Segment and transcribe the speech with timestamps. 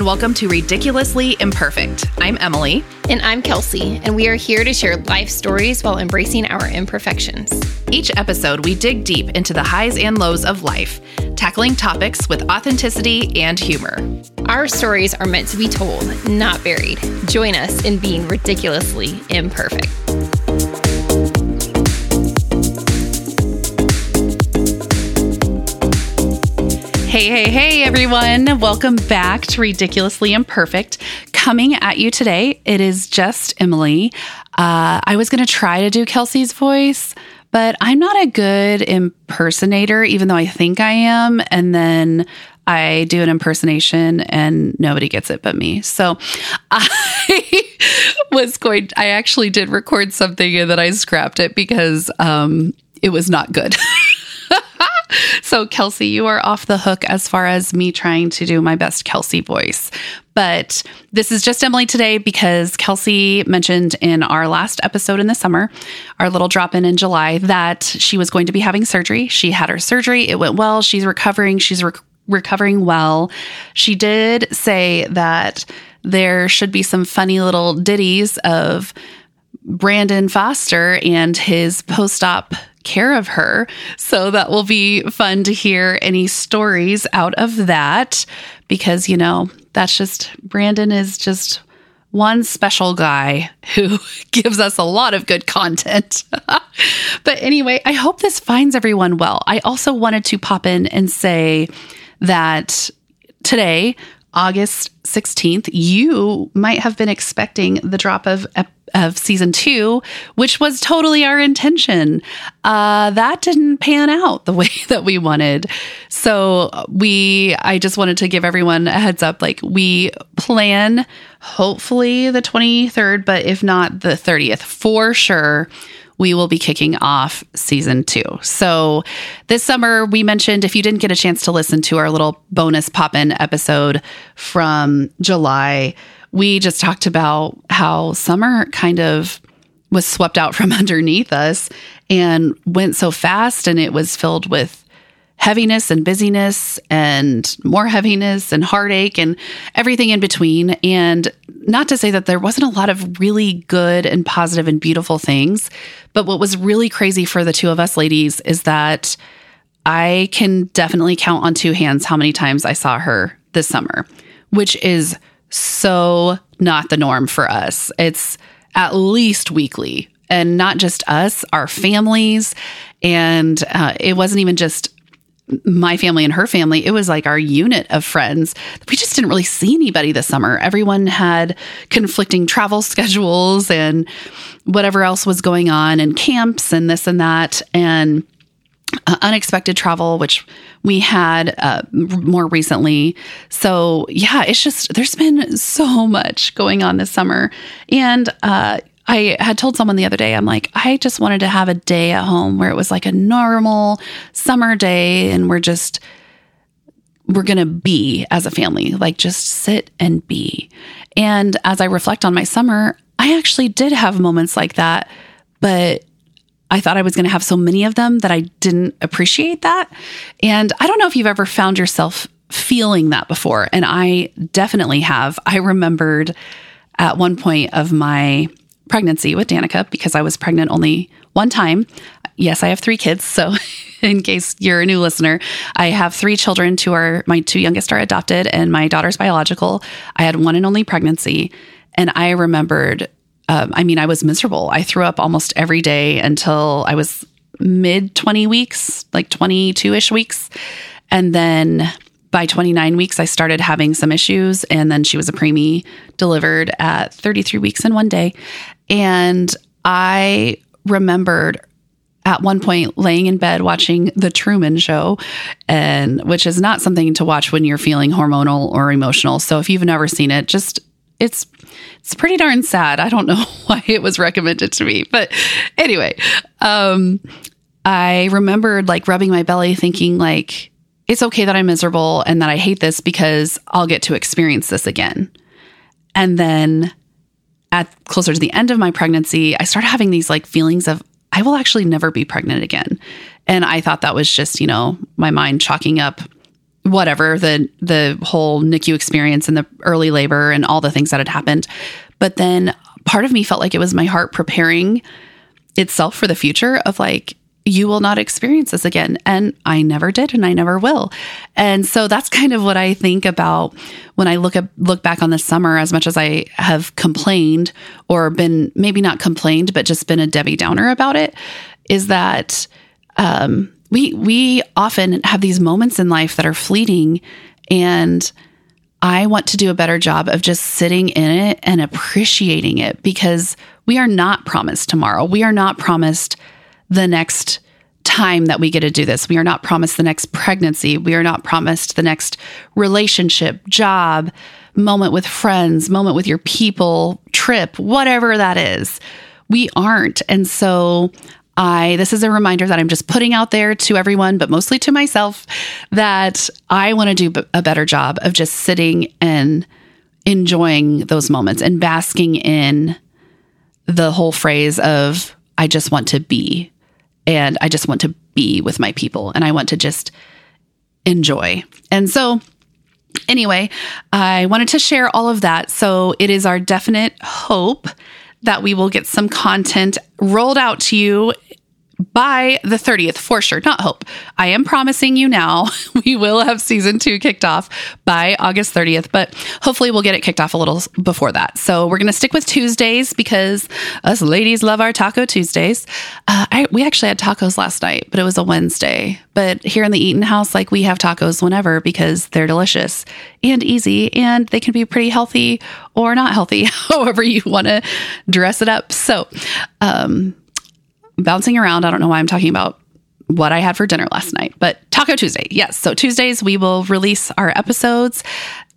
[0.00, 2.06] and welcome to Ridiculously Imperfect.
[2.16, 2.82] I'm Emily.
[3.10, 7.52] And I'm Kelsey, and we are here to share life stories while embracing our imperfections.
[7.90, 11.02] Each episode, we dig deep into the highs and lows of life,
[11.36, 13.98] tackling topics with authenticity and humor.
[14.46, 16.98] Our stories are meant to be told, not buried.
[17.26, 20.09] Join us in being ridiculously imperfect.
[27.20, 28.60] Hey, hey, hey, everyone.
[28.60, 30.96] Welcome back to Ridiculously Imperfect.
[31.34, 34.10] Coming at you today, it is just Emily.
[34.56, 37.14] Uh, I was going to try to do Kelsey's voice,
[37.50, 41.42] but I'm not a good impersonator, even though I think I am.
[41.50, 42.24] And then
[42.66, 45.82] I do an impersonation and nobody gets it but me.
[45.82, 46.16] So
[46.70, 47.64] I
[48.32, 53.10] was going, I actually did record something and then I scrapped it because um, it
[53.10, 53.76] was not good.
[55.42, 58.76] so, Kelsey, you are off the hook as far as me trying to do my
[58.76, 59.90] best Kelsey voice.
[60.34, 65.34] But this is just Emily today because Kelsey mentioned in our last episode in the
[65.34, 65.70] summer,
[66.18, 69.28] our little drop in in July, that she was going to be having surgery.
[69.28, 70.82] She had her surgery, it went well.
[70.82, 71.58] She's recovering.
[71.58, 73.30] She's rec- recovering well.
[73.74, 75.64] She did say that
[76.02, 78.94] there should be some funny little ditties of
[79.64, 83.66] Brandon Foster and his post op care of her.
[83.96, 88.24] So that will be fun to hear any stories out of that
[88.68, 91.60] because, you know, that's just Brandon is just
[92.10, 93.98] one special guy who
[94.30, 96.24] gives us a lot of good content.
[97.24, 99.42] but anyway, I hope this finds everyone well.
[99.46, 101.68] I also wanted to pop in and say
[102.20, 102.90] that
[103.42, 103.96] today,
[104.34, 108.46] August 16th, you might have been expecting the drop of
[108.94, 110.02] of season two,
[110.34, 112.20] which was totally our intention.
[112.64, 115.66] Uh, that didn't pan out the way that we wanted.
[116.08, 119.42] So we, I just wanted to give everyone a heads up.
[119.42, 121.06] Like we plan,
[121.40, 125.68] hopefully the 23rd, but if not the 30th, for sure
[126.20, 128.22] we will be kicking off season two.
[128.42, 129.02] So,
[129.46, 132.44] this summer, we mentioned if you didn't get a chance to listen to our little
[132.52, 134.02] bonus pop in episode
[134.34, 135.94] from July,
[136.30, 139.40] we just talked about how summer kind of
[139.90, 141.70] was swept out from underneath us
[142.10, 144.84] and went so fast, and it was filled with
[145.40, 149.36] heaviness and busyness and more heaviness and heartache and
[149.74, 150.70] everything in between.
[150.84, 154.78] And not to say that there wasn't a lot of really good and positive and
[154.78, 155.70] beautiful things,
[156.12, 159.16] but what was really crazy for the two of us ladies is that
[159.86, 164.06] I can definitely count on two hands how many times I saw her this summer,
[164.50, 165.16] which is
[165.48, 167.90] so not the norm for us.
[167.98, 168.36] It's
[168.74, 172.54] at least weekly and not just us, our families.
[173.02, 174.94] And uh, it wasn't even just
[175.64, 178.54] my family and her family, it was like our unit of friends.
[178.88, 180.58] We just didn't really see anybody this summer.
[180.58, 181.56] Everyone had
[181.90, 184.08] conflicting travel schedules and
[184.64, 188.24] whatever else was going on, and camps and this and that, and
[189.06, 190.46] uh, unexpected travel, which
[190.82, 193.16] we had uh, more recently.
[193.48, 197.50] So, yeah, it's just there's been so much going on this summer.
[197.90, 198.80] And uh,
[199.10, 201.74] I had told someone the other day, I'm like, I just wanted to have a
[201.74, 204.00] day at home where it was like a normal
[204.32, 205.98] summer day and we're just,
[207.26, 210.70] we're going to be as a family, like just sit and be.
[211.16, 215.10] And as I reflect on my summer, I actually did have moments like that,
[215.60, 216.04] but
[216.70, 219.62] I thought I was going to have so many of them that I didn't appreciate
[219.62, 219.92] that.
[220.40, 223.68] And I don't know if you've ever found yourself feeling that before.
[223.72, 225.36] And I definitely have.
[225.46, 226.36] I remembered
[226.96, 228.46] at one point of my
[228.90, 231.86] pregnancy with Danica because I was pregnant only one time.
[232.36, 233.24] Yes, I have three kids.
[233.24, 233.54] So,
[234.02, 235.40] in case you're a new listener,
[235.76, 236.76] I have three children.
[236.76, 239.82] Two are my two youngest are adopted, and my daughter's biological.
[240.16, 241.52] I had one and only pregnancy,
[241.94, 243.08] and I remembered.
[243.48, 244.70] Um, I mean, I was miserable.
[244.70, 247.26] I threw up almost every day until I was
[247.58, 250.50] mid 20 weeks, like 22 ish weeks.
[251.10, 251.92] And then
[252.30, 254.64] by 29 weeks, I started having some issues.
[254.64, 255.84] And then she was a preemie
[256.16, 258.34] delivered at 33 weeks in one day.
[258.90, 259.54] And
[259.84, 261.60] I remembered
[262.26, 265.18] at one point laying in bed watching the Truman Show,
[265.68, 269.38] and which is not something to watch when you're feeling hormonal or emotional.
[269.38, 270.80] So if you've never seen it, just
[271.18, 271.46] it's
[272.00, 273.00] it's pretty darn sad.
[273.00, 275.32] I don't know why it was recommended to me, but
[275.78, 276.18] anyway,
[276.60, 277.20] um,
[277.84, 280.70] I remembered like rubbing my belly, thinking like
[281.08, 284.68] it's okay that I'm miserable and that I hate this because I'll get to experience
[284.68, 285.30] this again.
[286.14, 286.92] And then
[287.72, 291.02] at closer to the end of my pregnancy, I started having these like feelings of
[291.32, 292.98] I will actually never be pregnant again.
[293.46, 296.20] And I thought that was just, you know, my mind chalking up
[296.82, 301.20] whatever the the whole NICU experience and the early labor and all the things that
[301.20, 301.66] had happened.
[302.18, 302.74] But then
[303.04, 305.02] part of me felt like it was my heart preparing
[305.76, 310.10] itself for the future of like you will not experience this again and I never
[310.10, 311.12] did and I never will.
[311.56, 313.76] And so that's kind of what I think about
[314.14, 317.72] when I look at look back on this summer as much as I have complained
[318.08, 321.34] or been maybe not complained but just been a Debbie Downer about it
[321.88, 322.66] is that
[323.16, 327.20] um we we often have these moments in life that are fleeting
[327.70, 328.30] and
[329.02, 333.02] I want to do a better job of just sitting in it and appreciating it
[333.02, 333.56] because
[333.86, 335.24] we are not promised tomorrow.
[335.24, 336.36] We are not promised
[336.90, 337.60] the next
[338.04, 339.28] time that we get to do this.
[339.28, 340.98] We are not promised the next pregnancy.
[340.98, 342.36] We are not promised the next
[342.74, 344.32] relationship, job,
[344.74, 349.00] moment with friends, moment with your people, trip, whatever that is.
[349.48, 350.22] We aren't.
[350.28, 351.12] And so
[351.56, 354.78] I this is a reminder that I'm just putting out there to everyone, but mostly
[354.80, 355.46] to myself
[355.90, 359.66] that I want to do a better job of just sitting and
[360.24, 362.96] enjoying those moments and basking in
[363.86, 366.72] the whole phrase of I just want to be
[367.26, 370.10] and I just want to be with my people and I want to just
[371.04, 371.62] enjoy.
[371.90, 372.40] And so
[373.28, 373.70] anyway,
[374.12, 375.70] I wanted to share all of that.
[375.70, 377.86] So it is our definite hope
[378.42, 381.34] that we will get some content rolled out to you
[382.12, 383.60] by the 30th for sure.
[383.64, 384.04] Not hope.
[384.38, 385.68] I am promising you now
[386.04, 387.68] we will have season two kicked off
[388.04, 391.58] by August 30th, but hopefully we'll get it kicked off a little before that.
[391.58, 393.68] So we're going to stick with Tuesdays because
[394.04, 395.86] us ladies love our Taco Tuesdays.
[396.26, 399.20] Uh, I, we actually had tacos last night, but it was a Wednesday.
[399.34, 403.04] But here in the Eaton house, like we have tacos whenever because they're delicious
[403.42, 405.60] and easy and they can be pretty healthy
[405.94, 407.82] or not healthy, however you want to
[408.28, 408.92] dress it up.
[408.92, 409.28] So,
[409.80, 410.34] um,
[411.22, 411.84] bouncing around.
[411.84, 412.80] I don't know why I'm talking about
[413.26, 415.46] what I had for dinner last night, but Taco Tuesday.
[415.50, 415.76] Yes.
[415.76, 418.24] So Tuesdays, we will release our episodes.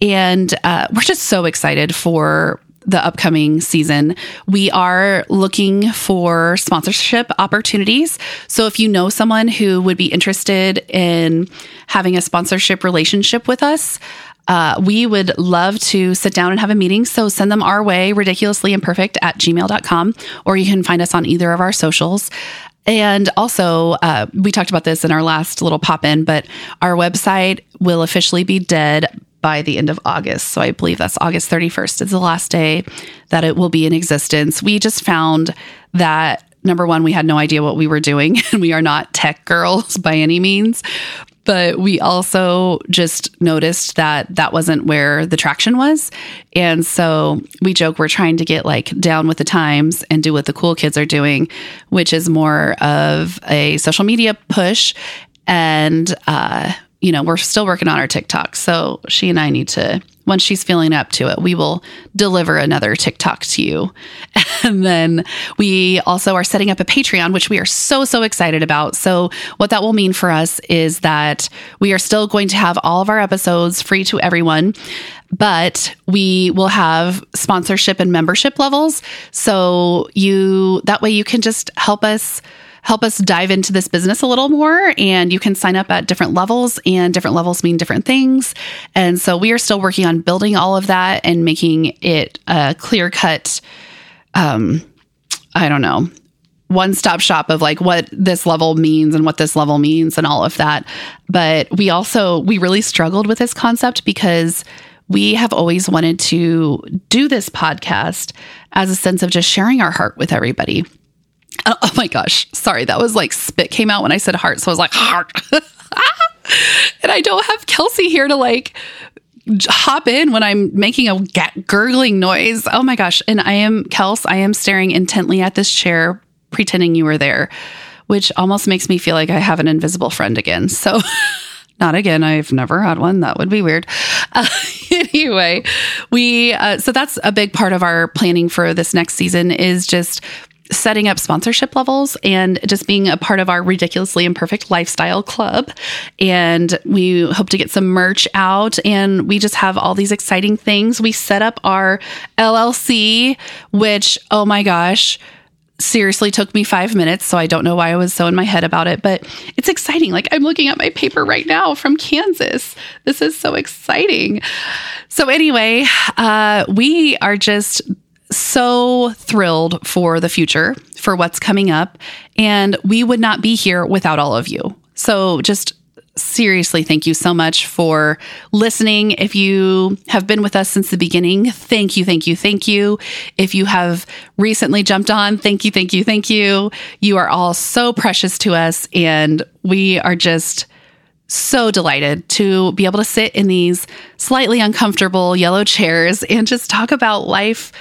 [0.01, 4.15] And uh, we're just so excited for the upcoming season.
[4.45, 8.19] We are looking for sponsorship opportunities.
[8.47, 11.47] So if you know someone who would be interested in
[11.87, 13.99] having a sponsorship relationship with us,
[14.47, 17.05] uh, we would love to sit down and have a meeting.
[17.05, 20.13] So send them our way, ridiculously imperfect at gmail.com,
[20.45, 22.29] or you can find us on either of our socials.
[22.85, 26.45] And also, uh, we talked about this in our last little pop in, but
[26.81, 30.49] our website will officially be dead by the end of August.
[30.49, 32.83] So I believe that's August 31st is the last day
[33.29, 34.61] that it will be in existence.
[34.61, 35.53] We just found
[35.93, 39.13] that number one, we had no idea what we were doing, and we are not
[39.13, 40.81] tech girls by any means
[41.45, 46.11] but we also just noticed that that wasn't where the traction was.
[46.53, 50.33] And so we joke we're trying to get like down with the times and do
[50.33, 51.49] what the cool kids are doing,
[51.89, 54.93] which is more of a social media push.
[55.47, 56.73] And, uh,
[57.03, 58.55] you know, we're still working on our TikTok.
[58.55, 61.83] So she and I need to once she's feeling up to it, we will
[62.15, 63.93] deliver another TikTok to you.
[64.65, 65.25] And then
[65.57, 68.95] we also are setting up a Patreon, which we are so, so excited about.
[68.95, 71.49] So, what that will mean for us is that
[71.81, 74.73] we are still going to have all of our episodes free to everyone,
[75.33, 79.01] but we will have sponsorship and membership levels.
[79.31, 82.41] So, you that way you can just help us
[82.83, 84.93] help us dive into this business a little more.
[84.97, 88.53] And you can sign up at different levels, and different levels mean different things.
[88.93, 92.75] And so we are still working on building all of that and making it a
[92.77, 93.61] clear cut,
[94.35, 94.81] um,
[95.55, 96.09] I don't know,
[96.67, 100.27] one stop shop of like what this level means and what this level means and
[100.27, 100.85] all of that.
[101.29, 104.65] But we also, we really struggled with this concept because
[105.07, 108.33] we have always wanted to do this podcast
[108.71, 110.83] as a sense of just sharing our heart with everybody.
[111.81, 112.47] Oh, my gosh.
[112.53, 112.85] Sorry.
[112.85, 114.59] That was like spit came out when I said heart.
[114.59, 115.31] So I was like, heart.
[117.03, 118.77] and I don't have Kelsey here to like
[119.67, 121.19] hop in when I'm making a
[121.67, 122.67] gurgling noise.
[122.71, 123.21] Oh my gosh.
[123.27, 127.49] And I am, Kels, I am staring intently at this chair, pretending you were there,
[128.07, 130.69] which almost makes me feel like I have an invisible friend again.
[130.69, 130.99] So,
[131.79, 132.23] not again.
[132.23, 133.21] I've never had one.
[133.21, 133.87] That would be weird.
[134.31, 134.47] Uh,
[134.91, 135.63] anyway,
[136.11, 139.87] we, uh, so that's a big part of our planning for this next season is
[139.87, 140.21] just
[140.71, 145.71] setting up sponsorship levels and just being a part of our ridiculously imperfect lifestyle club.
[146.19, 150.57] And we hope to get some merch out and we just have all these exciting
[150.57, 151.01] things.
[151.01, 151.99] We set up our
[152.37, 153.37] LLC,
[153.71, 155.19] which, oh my gosh,
[155.79, 157.25] seriously took me five minutes.
[157.25, 159.27] So I don't know why I was so in my head about it, but
[159.57, 160.11] it's exciting.
[160.11, 162.75] Like I'm looking at my paper right now from Kansas.
[163.03, 164.41] This is so exciting.
[165.09, 165.85] So, anyway,
[166.17, 167.81] uh, we are just
[168.37, 171.97] so thrilled for the future, for what's coming up.
[172.37, 174.75] And we would not be here without all of you.
[174.95, 175.73] So just
[176.15, 178.19] seriously, thank you so much for
[178.51, 179.11] listening.
[179.11, 182.99] If you have been with us since the beginning, thank you, thank you, thank you.
[183.37, 184.05] If you have
[184.37, 186.71] recently jumped on, thank you, thank you, thank you.
[186.99, 190.67] You are all so precious to us, and we are just
[191.27, 193.87] so delighted to be able to sit in these
[194.17, 197.71] slightly uncomfortable yellow chairs and just talk about life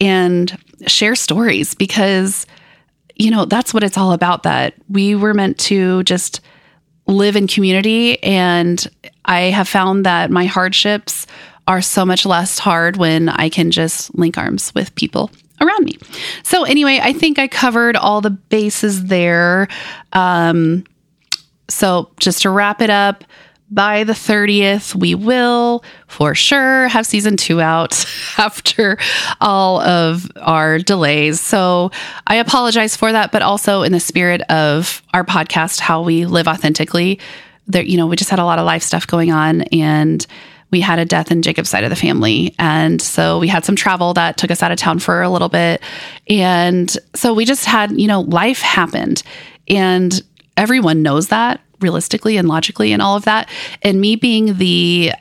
[0.00, 2.46] and share stories because,
[3.16, 4.44] you know, that's what it's all about.
[4.44, 6.40] That we were meant to just
[7.06, 8.22] live in community.
[8.22, 8.86] And
[9.24, 11.26] I have found that my hardships
[11.66, 15.30] are so much less hard when I can just link arms with people
[15.60, 15.98] around me.
[16.42, 19.68] So, anyway, I think I covered all the bases there.
[20.12, 20.84] Um,
[21.68, 23.24] so, just to wrap it up,
[23.70, 28.04] by the 30th, we will for sure have season two out
[28.38, 28.98] after
[29.40, 31.40] all of our delays.
[31.40, 31.90] So
[32.26, 36.48] I apologize for that, but also in the spirit of our podcast, how we live
[36.48, 37.20] authentically.
[37.68, 40.26] There, you know, we just had a lot of life stuff going on and
[40.72, 42.54] we had a death in Jacob's side of the family.
[42.58, 45.48] And so we had some travel that took us out of town for a little
[45.48, 45.82] bit.
[46.28, 49.22] And so we just had, you know, life happened.
[49.68, 50.20] And
[50.56, 53.48] everyone knows that realistically and logically and all of that.
[53.82, 55.12] And me being the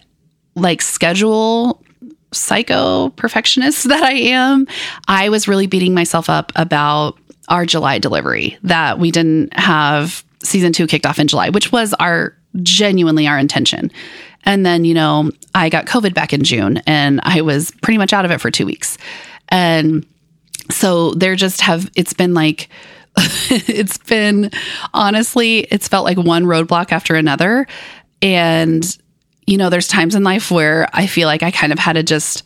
[0.55, 1.83] like schedule
[2.31, 4.67] psycho perfectionist that I am,
[5.07, 10.71] I was really beating myself up about our July delivery that we didn't have season
[10.71, 13.91] two kicked off in July, which was our genuinely our intention.
[14.43, 18.13] And then, you know, I got COVID back in June and I was pretty much
[18.13, 18.97] out of it for two weeks.
[19.49, 20.05] And
[20.71, 22.69] so there just have, it's been like,
[23.49, 24.51] it's been
[24.93, 27.67] honestly, it's felt like one roadblock after another.
[28.21, 28.97] And,
[29.47, 32.03] you know, there's times in life where I feel like I kind of had to
[32.03, 32.43] just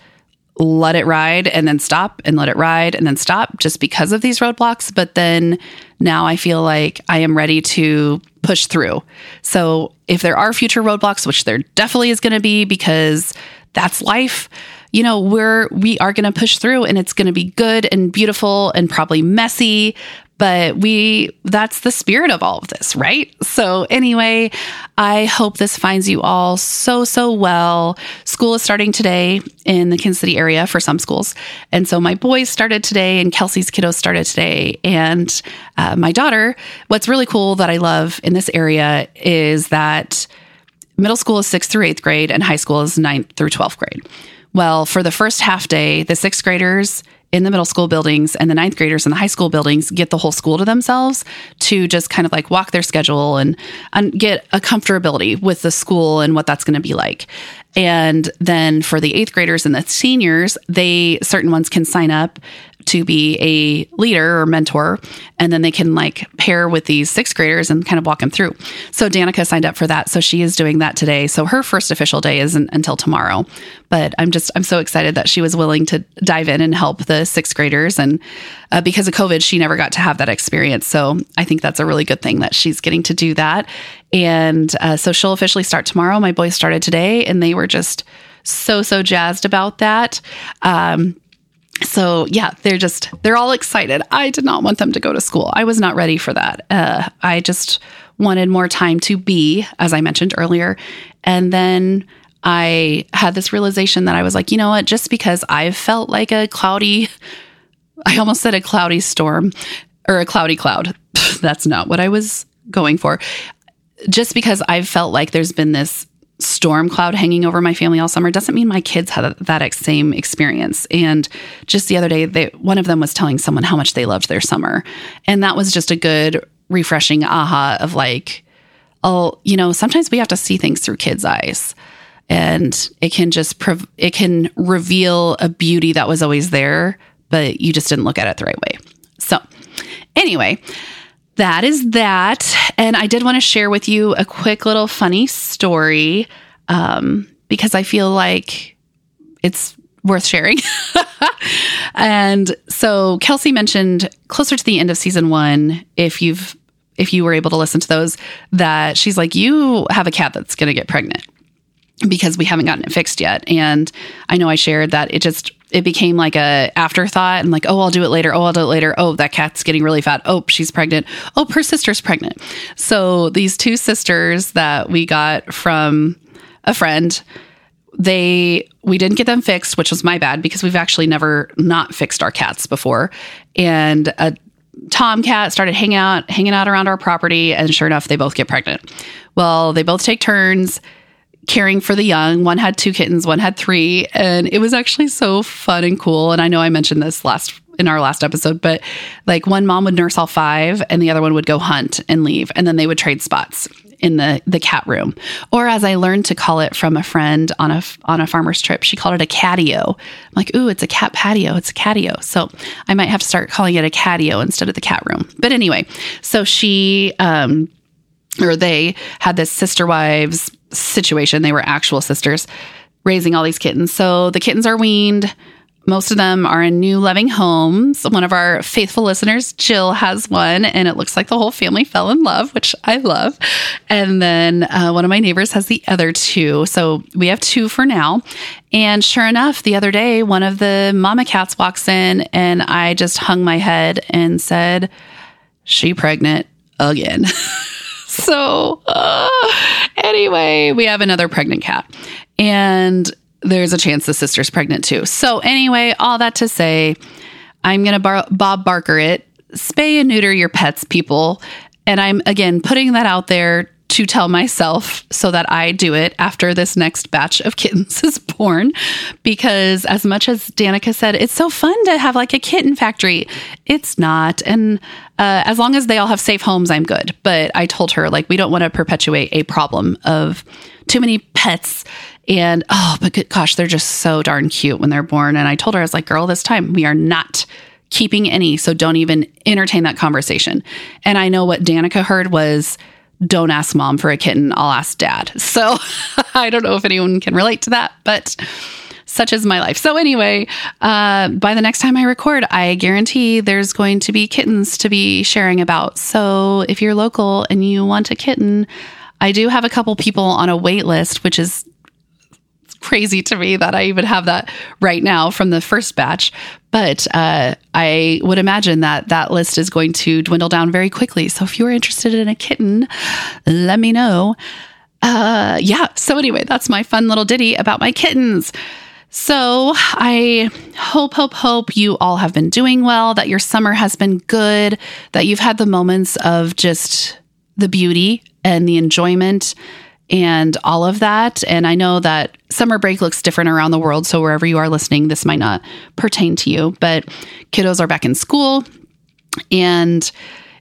[0.59, 4.11] let it ride and then stop and let it ride and then stop just because
[4.11, 4.93] of these roadblocks.
[4.93, 5.57] But then
[5.99, 9.01] now I feel like I am ready to push through.
[9.41, 13.33] So if there are future roadblocks, which there definitely is going to be because
[13.73, 14.47] that's life,
[14.91, 17.87] you know, we're we are going to push through and it's going to be good
[17.91, 19.95] and beautiful and probably messy,
[20.37, 23.33] but we that's the spirit of all of this, right?
[23.43, 24.51] So anyway,
[24.97, 27.97] I hope this finds you all so so well.
[28.25, 31.35] School is starting today in the Kansas City area for some schools,
[31.71, 35.41] and so my boys started today, and Kelsey's kiddos started today, and
[35.77, 36.55] uh, my daughter.
[36.87, 40.27] What's really cool that I love in this area is that
[40.97, 44.07] middle school is sixth through eighth grade, and high school is ninth through twelfth grade.
[44.53, 48.49] Well, for the first half day, the sixth graders in the middle school buildings and
[48.49, 51.25] the ninth graders in the high school buildings get the whole school to themselves
[51.59, 53.57] to just kind of like walk their schedule and,
[53.91, 57.25] and get a comfortability with the school and what that's going to be like.
[57.75, 62.39] And then for the eighth graders and the seniors, they certain ones can sign up
[62.83, 64.99] to be a leader or mentor.
[65.39, 68.29] And then they can like pair with these sixth graders and kind of walk them
[68.29, 68.55] through.
[68.91, 70.09] So Danica signed up for that.
[70.09, 71.27] So she is doing that today.
[71.27, 73.45] So her first official day isn't until tomorrow.
[73.89, 77.05] But I'm just, I'm so excited that she was willing to dive in and help
[77.05, 77.99] the sixth graders.
[77.99, 78.19] And
[78.71, 80.87] uh, because of COVID, she never got to have that experience.
[80.87, 83.67] So I think that's a really good thing that she's getting to do that.
[84.11, 86.19] And uh, so she'll officially start tomorrow.
[86.19, 88.03] My boys started today and they were just
[88.43, 90.21] so, so jazzed about that.
[90.61, 91.19] Um,
[91.81, 94.01] so yeah they're just they're all excited.
[94.11, 95.51] I did not want them to go to school.
[95.53, 96.65] I was not ready for that.
[96.69, 97.79] Uh, i just
[98.19, 100.77] wanted more time to be as i mentioned earlier.
[101.23, 102.07] And then
[102.43, 104.85] i had this realization that i was like you know what?
[104.85, 107.09] Just because i've felt like a cloudy
[108.05, 109.51] i almost said a cloudy storm
[110.07, 110.95] or a cloudy cloud.
[111.41, 113.19] That's not what i was going for.
[114.09, 116.05] Just because i've felt like there's been this
[116.39, 120.13] storm cloud hanging over my family all summer doesn't mean my kids had that same
[120.13, 120.85] experience.
[120.91, 121.27] And
[121.65, 124.29] just the other day, they, one of them was telling someone how much they loved
[124.29, 124.83] their summer.
[125.25, 128.43] And that was just a good, refreshing aha of like,
[129.03, 131.75] oh, you know, sometimes we have to see things through kids' eyes.
[132.29, 136.97] And it can just, prov- it can reveal a beauty that was always there,
[137.29, 138.79] but you just didn't look at it the right way.
[139.19, 139.39] So,
[140.15, 140.61] anyway,
[141.35, 142.55] that is that.
[142.77, 146.27] And I did want to share with you a quick little funny story
[146.67, 148.77] um, because I feel like
[149.41, 150.57] it's worth sharing.
[151.95, 156.55] and so Kelsey mentioned closer to the end of season one, if you've
[156.95, 158.17] if you were able to listen to those,
[158.51, 161.25] that she's like, you have a cat that's going to get pregnant
[162.07, 163.43] because we haven't gotten it fixed yet.
[163.47, 163.91] And
[164.29, 167.79] I know I shared that it just it became like a afterthought and like, oh,
[167.79, 168.33] I'll do it later.
[168.33, 168.93] Oh, I'll do it later.
[168.97, 170.21] Oh, that cat's getting really fat.
[170.25, 171.07] Oh, she's pregnant.
[171.35, 172.37] Oh, her sister's pregnant.
[172.75, 176.15] So these two sisters that we got from
[176.63, 177.21] a friend,
[177.97, 181.95] they we didn't get them fixed, which was my bad because we've actually never not
[181.95, 183.09] fixed our cats before.
[183.55, 184.35] And a
[184.89, 188.47] tomcat started hanging out hanging out around our property and sure enough they both get
[188.47, 188.91] pregnant
[189.35, 190.81] well they both take turns
[191.47, 192.43] caring for the young.
[192.43, 196.31] One had two kittens one had three and it was actually so fun and cool.
[196.31, 198.81] And i know i mentioned this last in our last episode but
[199.25, 202.23] like one mom would nurse all five and the other one would go hunt and
[202.23, 203.67] leave and then they would trade spots
[203.99, 205.15] in the the cat room.
[205.51, 208.61] Or as i learned to call it from a friend on a on a farmer's
[208.61, 209.97] trip she called it a catio.
[209.97, 211.55] I'm like ooh it's a cat patio.
[211.55, 212.21] It's a catio.
[212.23, 212.49] So
[212.87, 215.27] i might have to start calling it a catio instead of the cat room.
[215.39, 215.85] But anyway
[216.21, 217.69] so she um
[218.41, 222.47] or they had this sister wives situation they were actual sisters
[223.03, 225.33] raising all these kittens so the kittens are weaned
[225.85, 228.03] most of them are in new loving homes.
[228.03, 231.83] One of our faithful listeners, Jill, has one, and it looks like the whole family
[231.83, 233.37] fell in love, which I love.
[233.89, 236.65] And then uh, one of my neighbors has the other two.
[236.67, 238.21] So we have two for now.
[238.71, 242.93] And sure enough, the other day, one of the mama cats walks in, and I
[242.93, 244.89] just hung my head and said,
[245.65, 246.47] She pregnant
[246.79, 247.25] again.
[248.13, 249.29] so, uh,
[249.97, 251.91] anyway, we have another pregnant cat.
[252.37, 255.05] And there's a chance the sister's pregnant too.
[255.05, 256.95] So, anyway, all that to say,
[257.63, 261.41] I'm to bar- Bob Barker it, spay and neuter your pets, people.
[261.85, 266.15] And I'm again putting that out there to tell myself so that I do it
[266.17, 268.71] after this next batch of kittens is born.
[269.21, 273.27] Because as much as Danica said, it's so fun to have like a kitten factory.
[273.67, 274.41] It's not.
[274.47, 274.79] And
[275.19, 277.15] uh, as long as they all have safe homes, I'm good.
[277.21, 280.43] But I told her, like, we don't want to perpetuate a problem of
[280.87, 281.83] too many pets
[282.27, 285.35] and oh, but gosh, they're just so darn cute when they're born.
[285.35, 287.45] And I told her, I was like, girl, this time we are not
[287.89, 288.57] keeping any.
[288.57, 290.63] So don't even entertain that conversation.
[291.03, 292.77] And I know what Danica heard was,
[293.25, 295.31] don't ask mom for a kitten, I'll ask dad.
[295.39, 295.77] So
[296.33, 298.35] I don't know if anyone can relate to that, but
[299.05, 299.77] such is my life.
[299.77, 300.47] So, anyway,
[300.81, 304.89] uh, by the next time I record, I guarantee there's going to be kittens to
[304.89, 305.99] be sharing about.
[305.99, 308.65] So, if you're local and you want a kitten,
[309.21, 311.63] I do have a couple people on a wait list, which is
[312.83, 316.31] crazy to me that I even have that right now from the first batch.
[316.69, 321.29] But uh, I would imagine that that list is going to dwindle down very quickly.
[321.29, 322.87] So if you're interested in a kitten,
[323.45, 324.35] let me know.
[325.01, 325.87] Uh, yeah.
[325.95, 328.51] So anyway, that's my fun little ditty about my kittens.
[329.09, 333.95] So I hope, hope, hope you all have been doing well, that your summer has
[333.95, 334.77] been good,
[335.11, 337.19] that you've had the moments of just
[337.55, 339.55] the beauty and the enjoyment
[340.13, 341.43] and all of that.
[341.47, 344.05] And I know that summer break looks different around the world.
[344.05, 345.61] So wherever you are listening, this might not
[345.95, 347.05] pertain to you, but
[347.51, 348.63] kiddos are back in school
[349.51, 350.09] and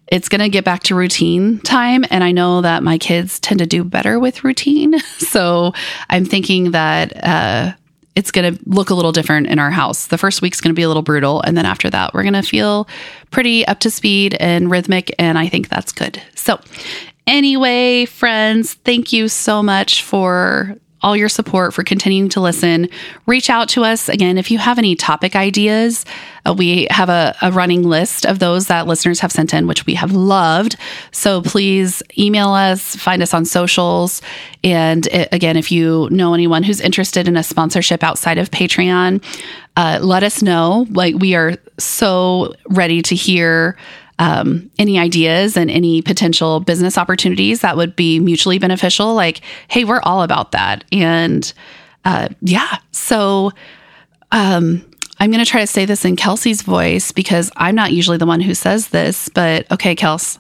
[0.08, 2.04] it's going to get back to routine time.
[2.10, 4.94] And I know that my kids tend to do better with routine.
[5.32, 5.72] So
[6.10, 7.72] I'm thinking that, uh,
[8.14, 10.08] it's going to look a little different in our house.
[10.08, 11.40] The first week's going to be a little brutal.
[11.40, 12.86] And then after that, we're going to feel
[13.30, 15.14] pretty up to speed and rhythmic.
[15.18, 16.20] And I think that's good.
[16.34, 16.60] So,
[17.26, 22.88] Anyway, friends, thank you so much for all your support for continuing to listen.
[23.26, 26.04] Reach out to us again if you have any topic ideas.
[26.46, 29.84] Uh, we have a, a, running list of those that listeners have sent in, which
[29.86, 30.76] we have loved.
[31.10, 34.22] So please email us, find us on socials.
[34.62, 38.50] And it, uh, again, if you know anyone who's interested in a sponsorship outside of
[38.50, 39.22] Patreon,
[39.76, 40.86] uh, let us know.
[40.90, 43.76] Like, we are so ready to hear
[44.18, 49.84] um, any ideas and any potential business opportunities that would be mutually beneficial, like, hey,
[49.84, 50.84] we're all about that.
[50.92, 51.52] And
[52.04, 53.52] uh, yeah, so
[54.30, 54.84] um,
[55.18, 58.26] I'm going to try to say this in Kelsey's voice because I'm not usually the
[58.26, 60.38] one who says this, but okay, Kels,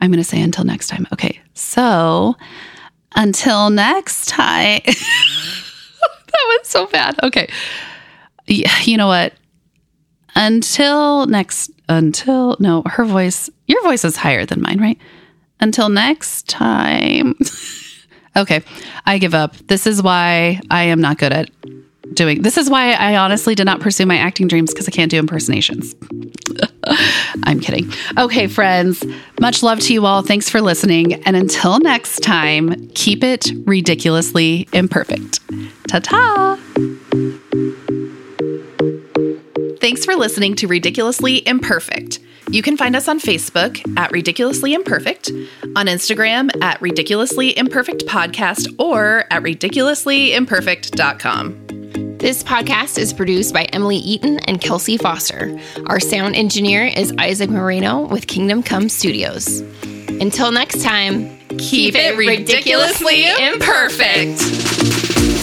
[0.00, 1.06] I'm going to say until next time.
[1.12, 2.36] Okay, so
[3.14, 4.80] until next time.
[4.84, 7.16] that was so bad.
[7.22, 7.50] Okay.
[8.46, 9.32] Yeah, You know what?
[10.36, 14.98] Until next, until, no, her voice, your voice is higher than mine, right?
[15.60, 17.34] Until next time.
[18.36, 18.62] okay,
[19.06, 19.56] I give up.
[19.66, 21.50] This is why I am not good at
[22.12, 25.10] doing this is why I honestly did not pursue my acting dreams because I can't
[25.10, 25.94] do impersonations.
[27.42, 27.92] I'm kidding.
[28.16, 29.04] Okay, friends,
[29.40, 30.22] much love to you all.
[30.22, 31.14] Thanks for listening.
[31.24, 35.40] And until next time, keep it ridiculously imperfect.
[35.88, 37.82] Ta ta.
[39.86, 42.18] Thanks for listening to Ridiculously Imperfect.
[42.50, 45.30] You can find us on Facebook at Ridiculously Imperfect,
[45.76, 52.18] on Instagram at Ridiculously Imperfect Podcast, or at ridiculouslyimperfect.com.
[52.18, 55.56] This podcast is produced by Emily Eaton and Kelsey Foster.
[55.86, 59.60] Our sound engineer is Isaac Moreno with Kingdom Come Studios.
[60.20, 65.35] Until next time, keep, keep it ridiculously imperfect.